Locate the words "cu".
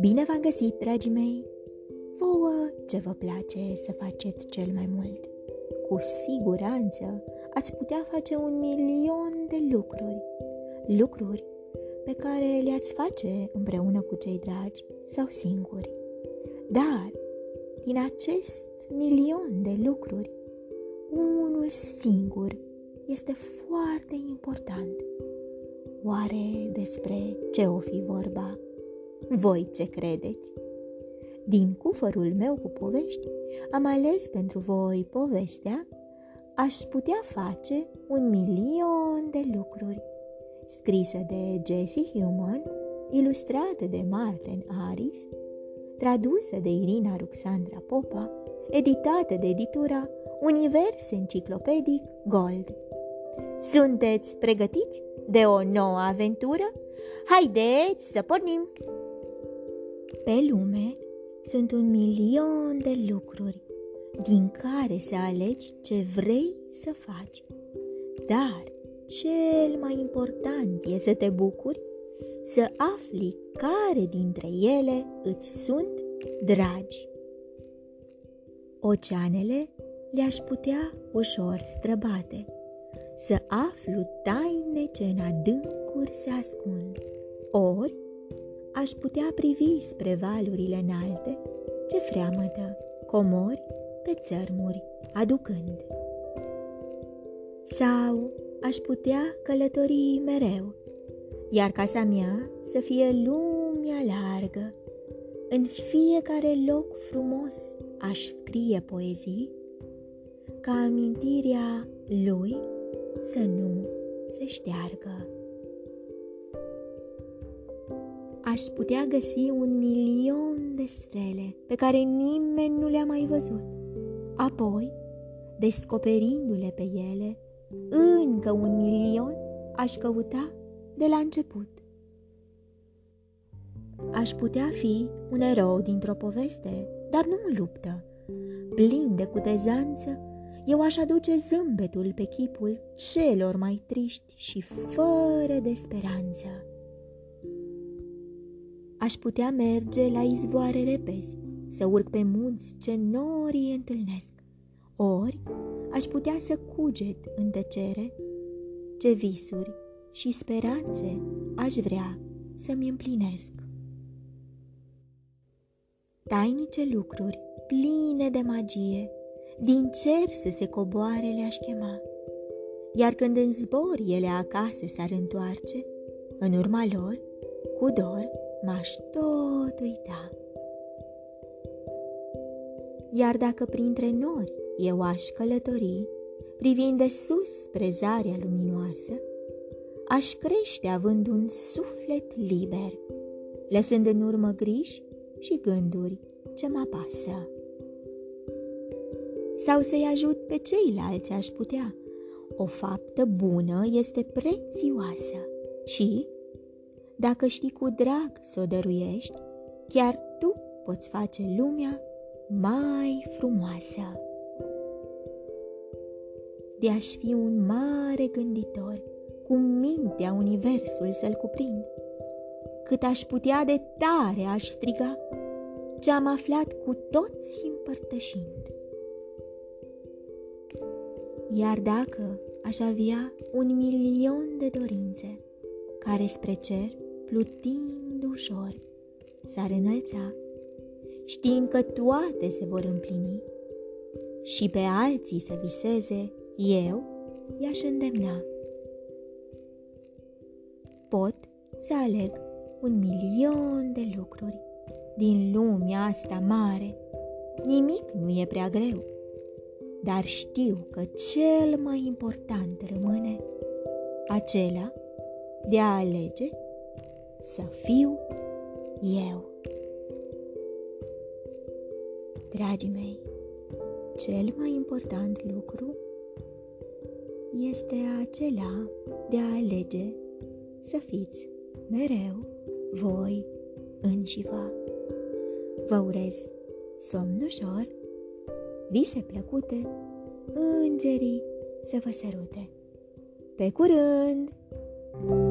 5.88-5.96, 14.00-14.14, 32.54-32.68, 177.78-177.90, 207.70-207.88, 219.46-219.54, 226.84-226.94